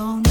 We're 0.00 0.29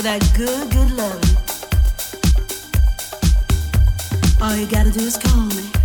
for 0.00 0.04
that 0.04 0.32
good, 0.34 0.70
good 0.70 0.90
loving. 0.92 1.36
All 4.40 4.56
you 4.56 4.66
gotta 4.66 4.90
do 4.90 5.00
is 5.00 5.18
call 5.18 5.44
me. 5.46 5.79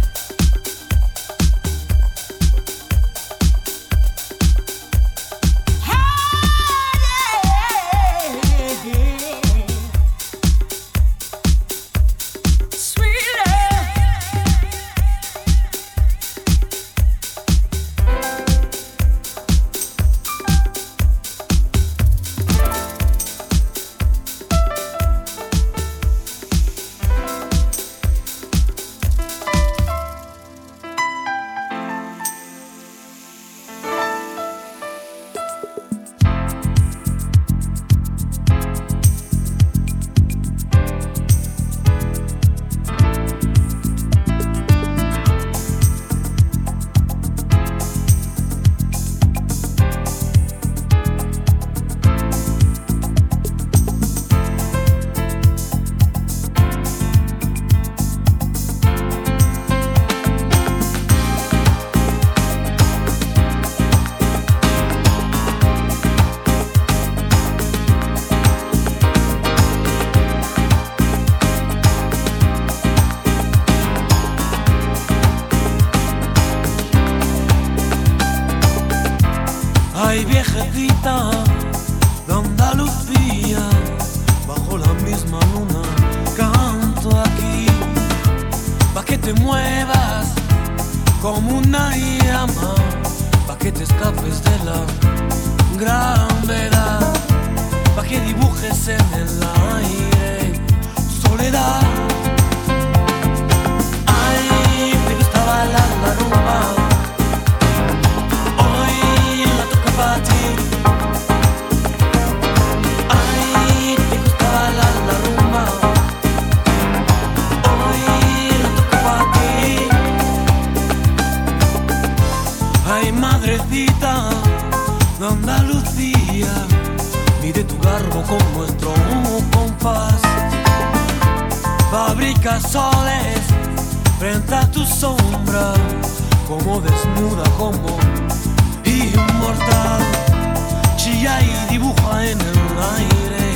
mujer 98.46 98.74
se 98.74 98.94
me 98.94 99.26
la 99.40 99.78
aire, 99.78 100.54
soledad. 101.24 101.95
girasoles 132.46 133.42
frente 134.20 134.54
a 134.54 134.70
tu 134.70 134.86
sombra, 134.86 135.74
como 136.48 136.80
desnuda, 136.80 137.44
como 137.58 137.98
inmortal, 138.86 140.04
chilla 140.96 141.42
y 141.42 141.72
dibuja 141.72 142.24
en 142.24 142.40
el 142.40 142.58
aire. 142.98 143.55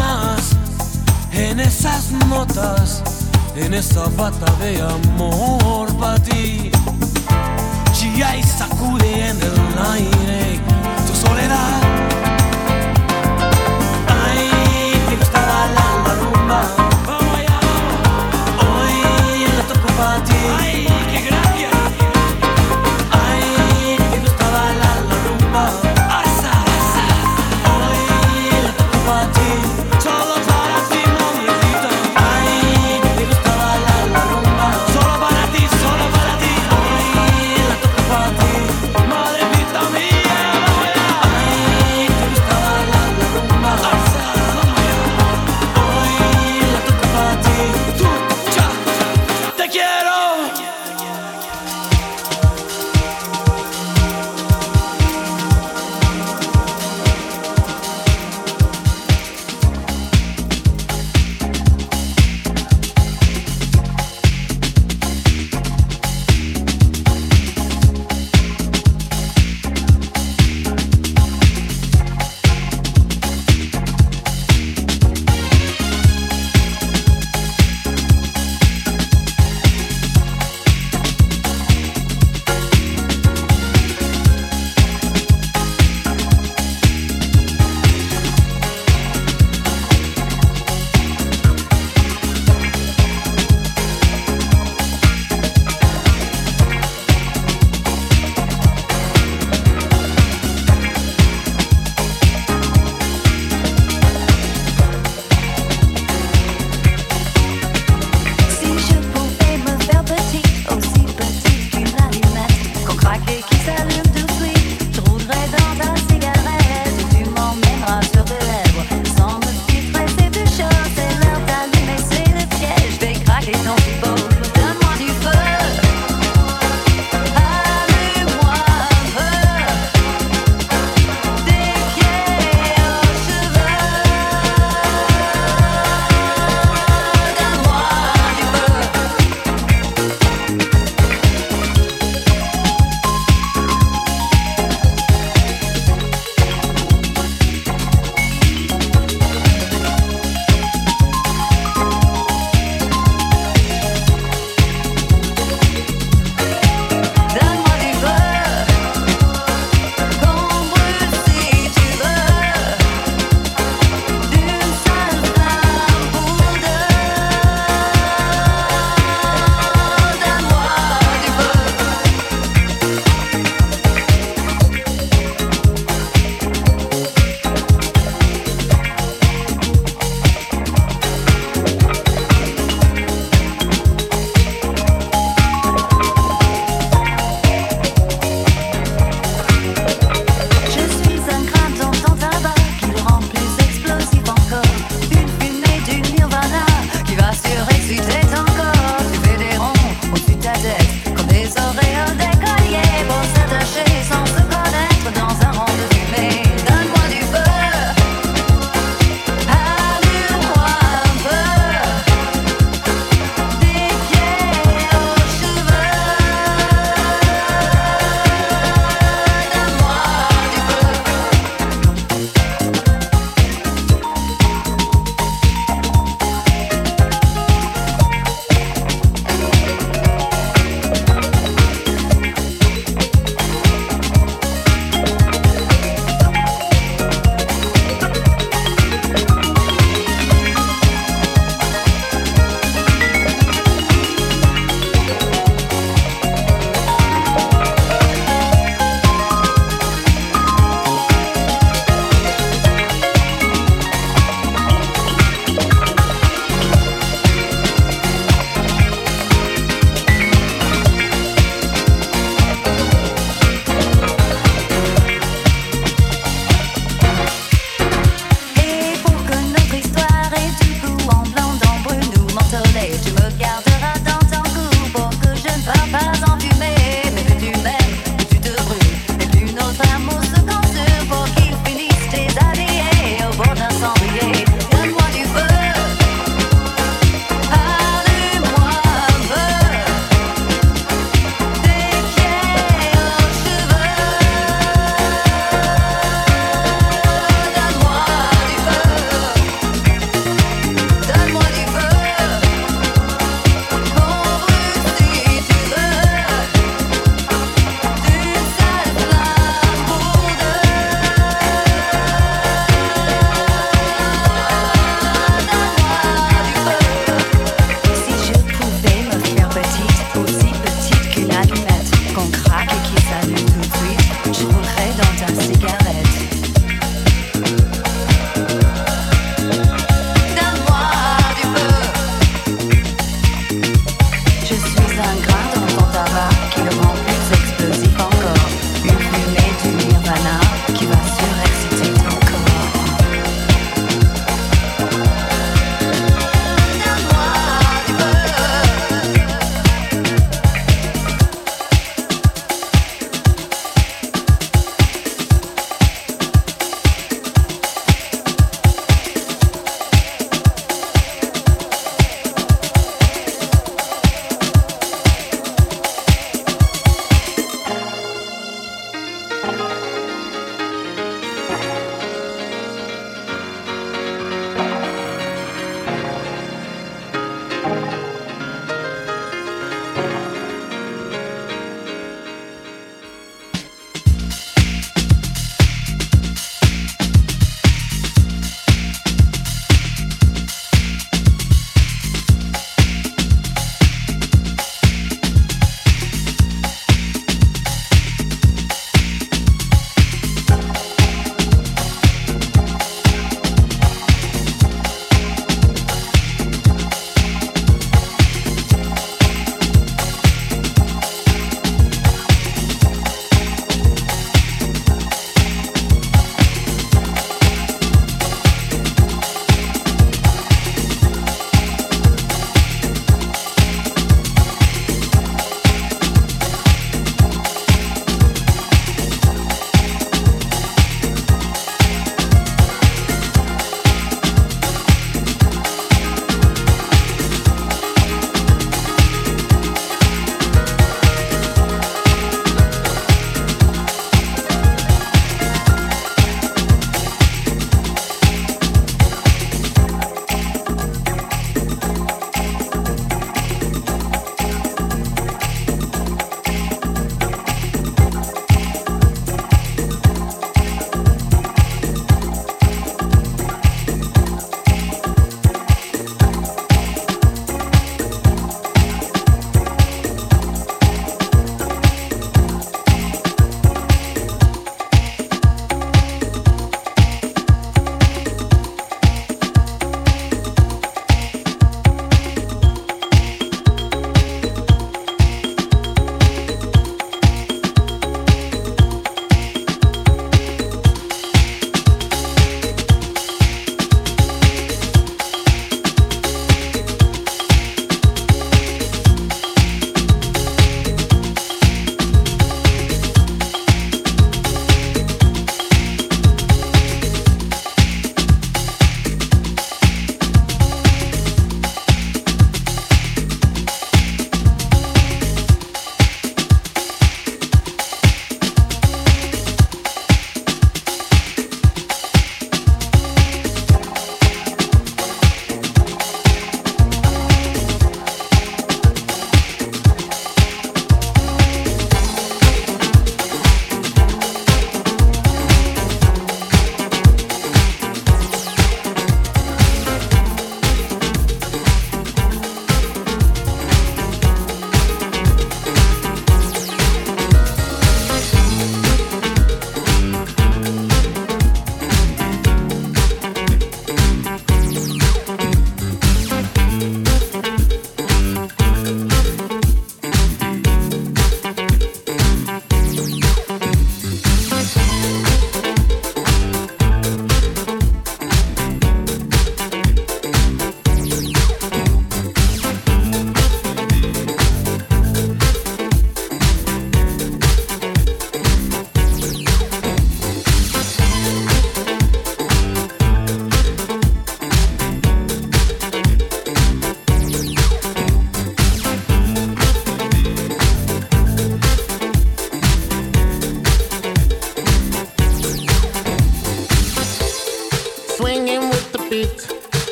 Más 0.00 0.56
en 1.32 1.60
esas 1.60 2.10
notas, 2.28 3.02
en 3.54 3.74
esa 3.74 4.04
bata 4.16 4.50
de 4.62 4.80
amor 4.82 5.86
para 6.00 6.18
ti. 6.18 6.70
Chilla 7.92 8.36
y 8.36 8.42
sacude 8.42 9.28
en 9.30 9.36
el 9.48 9.58
aire 9.94 10.60
tu 11.06 11.14
soledad. 11.14 11.80
Ay, 14.22 14.50
que 15.08 15.16
gusta 15.16 15.40
bailar 15.50 15.94
la 16.06 16.14
rumba. 16.22 16.60
Hoy 18.62 18.96
la 19.56 19.62
toco 19.70 19.88
para 19.98 20.24
ti. 20.24 20.39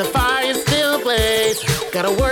The 0.00 0.06
fire 0.06 0.46
is 0.46 0.62
still 0.62 0.98
ablaze. 0.98 1.62
Gotta 1.92 2.10
work 2.22 2.29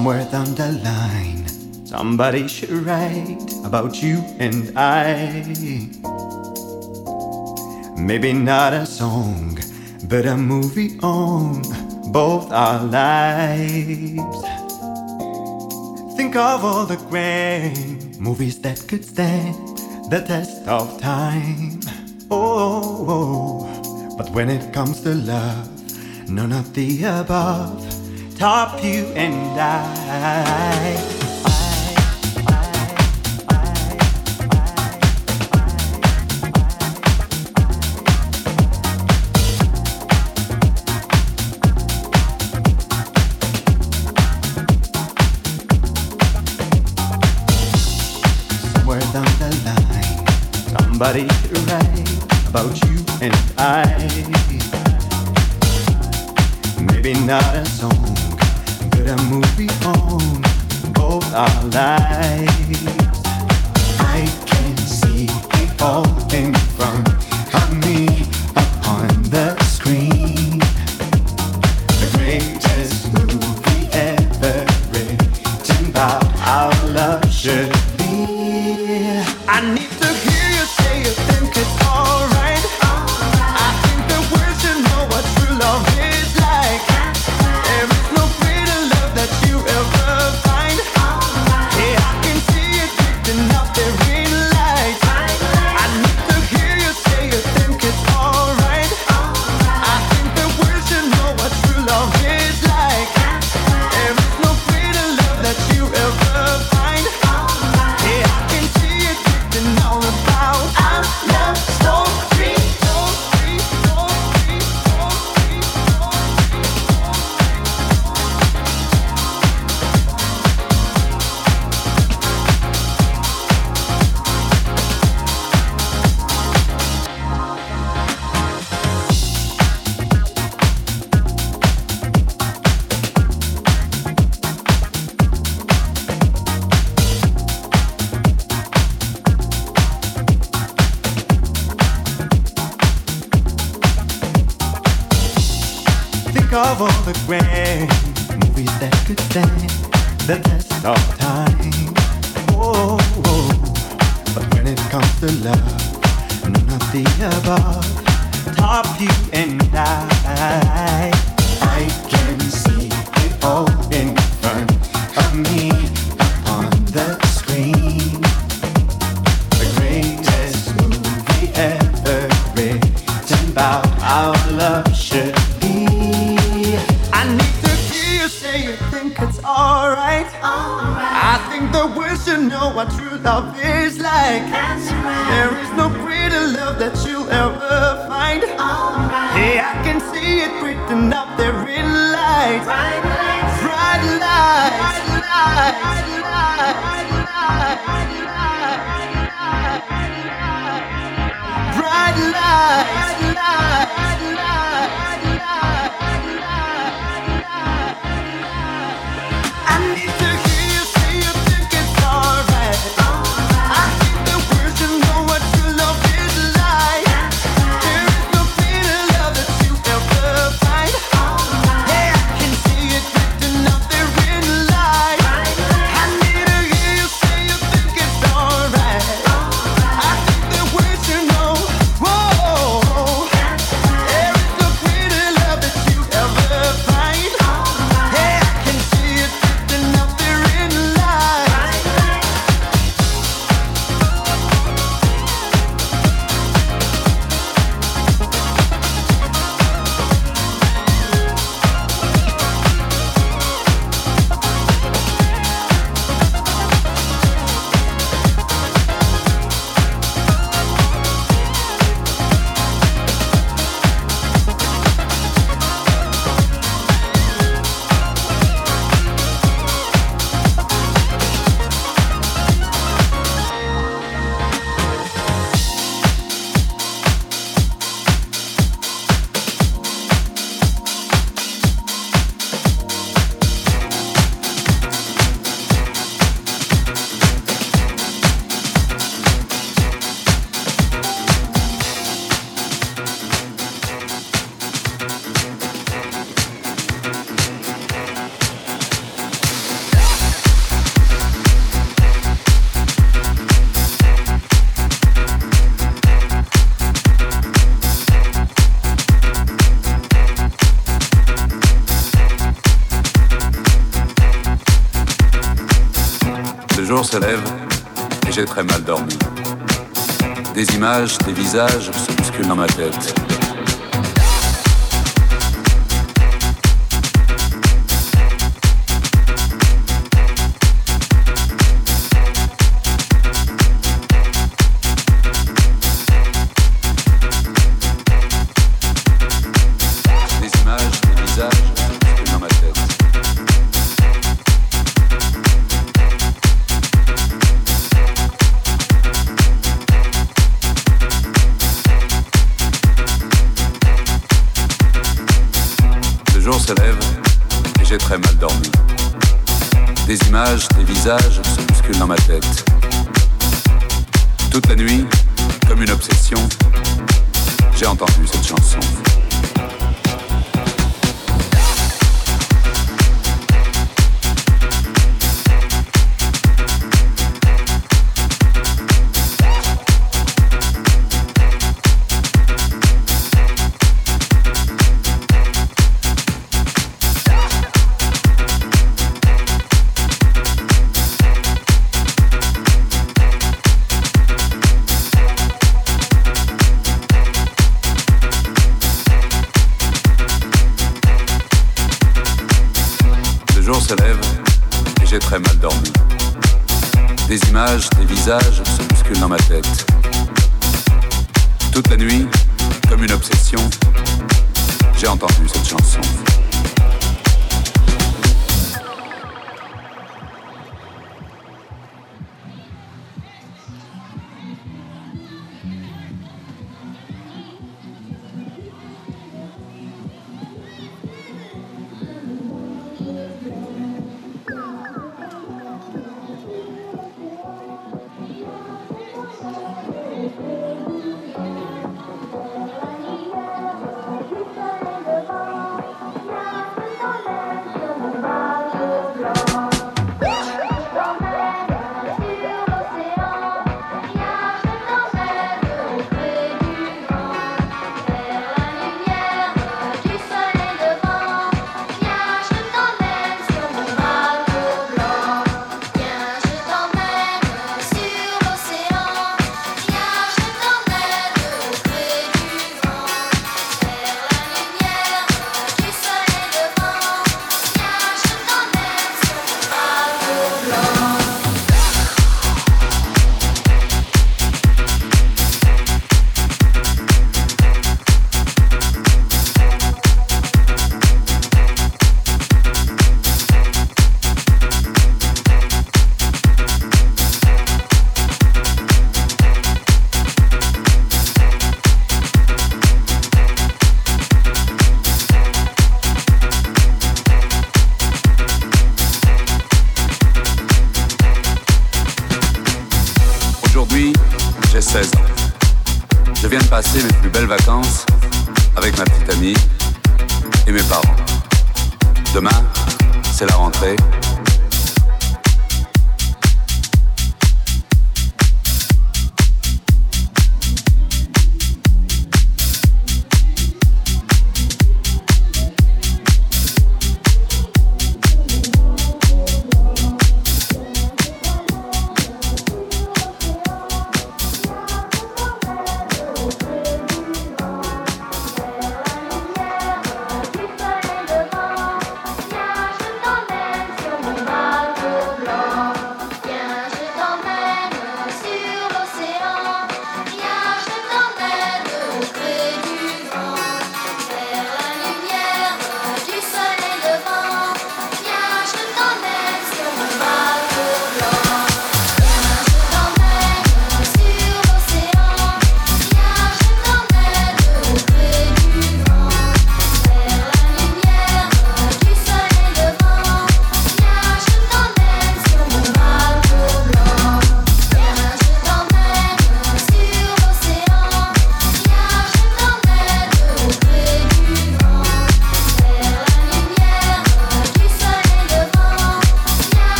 Somewhere 0.00 0.24
down 0.32 0.54
the 0.54 0.72
line, 0.82 1.46
somebody 1.84 2.48
should 2.48 2.70
write 2.70 3.52
about 3.66 4.02
you 4.02 4.24
and 4.38 4.72
I. 4.74 5.44
Maybe 7.98 8.32
not 8.32 8.72
a 8.72 8.86
song, 8.86 9.58
but 10.08 10.24
a 10.24 10.38
movie 10.38 10.98
on 11.02 11.60
both 12.10 12.50
our 12.50 12.82
lives. 12.82 14.40
Think 16.16 16.34
of 16.34 16.64
all 16.64 16.86
the 16.86 16.96
great 17.10 18.16
movies 18.18 18.58
that 18.62 18.88
could 18.88 19.04
stand 19.04 19.76
the 20.08 20.24
test 20.26 20.66
of 20.66 20.98
time. 20.98 21.80
Oh, 22.30 23.04
oh, 23.06 24.16
but 24.16 24.30
when 24.30 24.48
it 24.48 24.72
comes 24.72 25.02
to 25.02 25.14
love, 25.14 25.68
none 26.30 26.52
of 26.52 26.72
the 26.72 27.04
above 27.04 27.89
top 28.40 28.82
you 28.82 29.04
and 29.16 29.60
I. 29.60 30.96
somebody 50.70 51.26
write 51.66 52.48
about 52.48 52.72
you 52.84 53.04
and 53.20 53.36
I. 53.58 53.84
Maybe 56.80 57.12
not 57.20 57.44
a 57.54 57.66
song, 57.66 58.19
but 59.04 59.20
a 59.20 59.22
movie 59.24 59.68
on 59.86 60.42
both 60.92 61.32
our 61.34 61.64
lives. 61.68 62.84
I 63.98 64.26
can 64.46 64.76
see 64.76 65.24
it 65.24 65.82
all 65.82 66.06
in 66.32 66.54
front 66.54 67.08
of 67.54 67.86
me 67.86 68.09
the 155.20 155.32
love, 155.44 156.42
none 156.44 156.70
of 156.74 156.92
the 156.92 157.04
above. 157.36 158.56
Top 158.56 158.86
you 158.98 159.10
and 159.34 159.60
I, 159.74 161.10
I 161.60 161.88
can 162.08 162.40
see 162.40 162.88
it 162.88 163.44
all. 163.44 163.89
to 182.30 182.38
know 182.38 182.70
what 182.72 182.88
true 182.92 183.18
love 183.18 183.58
is 183.58 183.98
like. 183.98 184.42
Right. 184.42 185.26
There 185.34 185.58
is 185.62 185.70
no 185.72 185.88
greater 185.88 186.46
love 186.58 186.78
that 186.78 186.94
you'll 187.04 187.28
ever 187.28 188.06
find. 188.06 188.44
Right. 188.44 189.32
Hey, 189.34 189.58
I 189.58 189.74
can 189.82 189.98
see 189.98 190.38
it 190.46 190.52
written 190.62 191.12
up 191.12 191.36
there 191.36 191.66
in 191.66 191.86
light. 192.14 192.62
Bright 192.62 193.02
lights, 193.02 193.62
bright 193.66 194.04
lights, 194.22 194.78
bright 194.78 195.18
lights, 195.26 195.80
bright 201.76 202.18
lights. 202.30 203.19
visage 321.50 321.90
se 321.90 322.46
dans 322.46 322.54
ma 322.54 322.68
tête. 322.68 323.19
Nuit, 364.76 365.04
comme 365.66 365.82
une 365.82 365.90
obsession, 365.90 366.38
j'ai 367.76 367.86
entendu 367.86 368.26
cette 368.26 368.46
chanson. 368.46 368.78
Des 408.20 408.32
visages 408.32 408.62
se 408.64 408.82
bousculent 408.82 409.20
dans 409.20 409.28
ma 409.28 409.36
tête. 409.36 409.86
Toute 411.72 411.88
la 411.88 411.96
nuit, 411.96 412.26
comme 412.88 413.02
une 413.04 413.12
obsession, 413.12 413.60
j'ai 414.98 415.06
entendu 415.06 415.48
cette 415.48 415.66
chanson. 415.66 416.00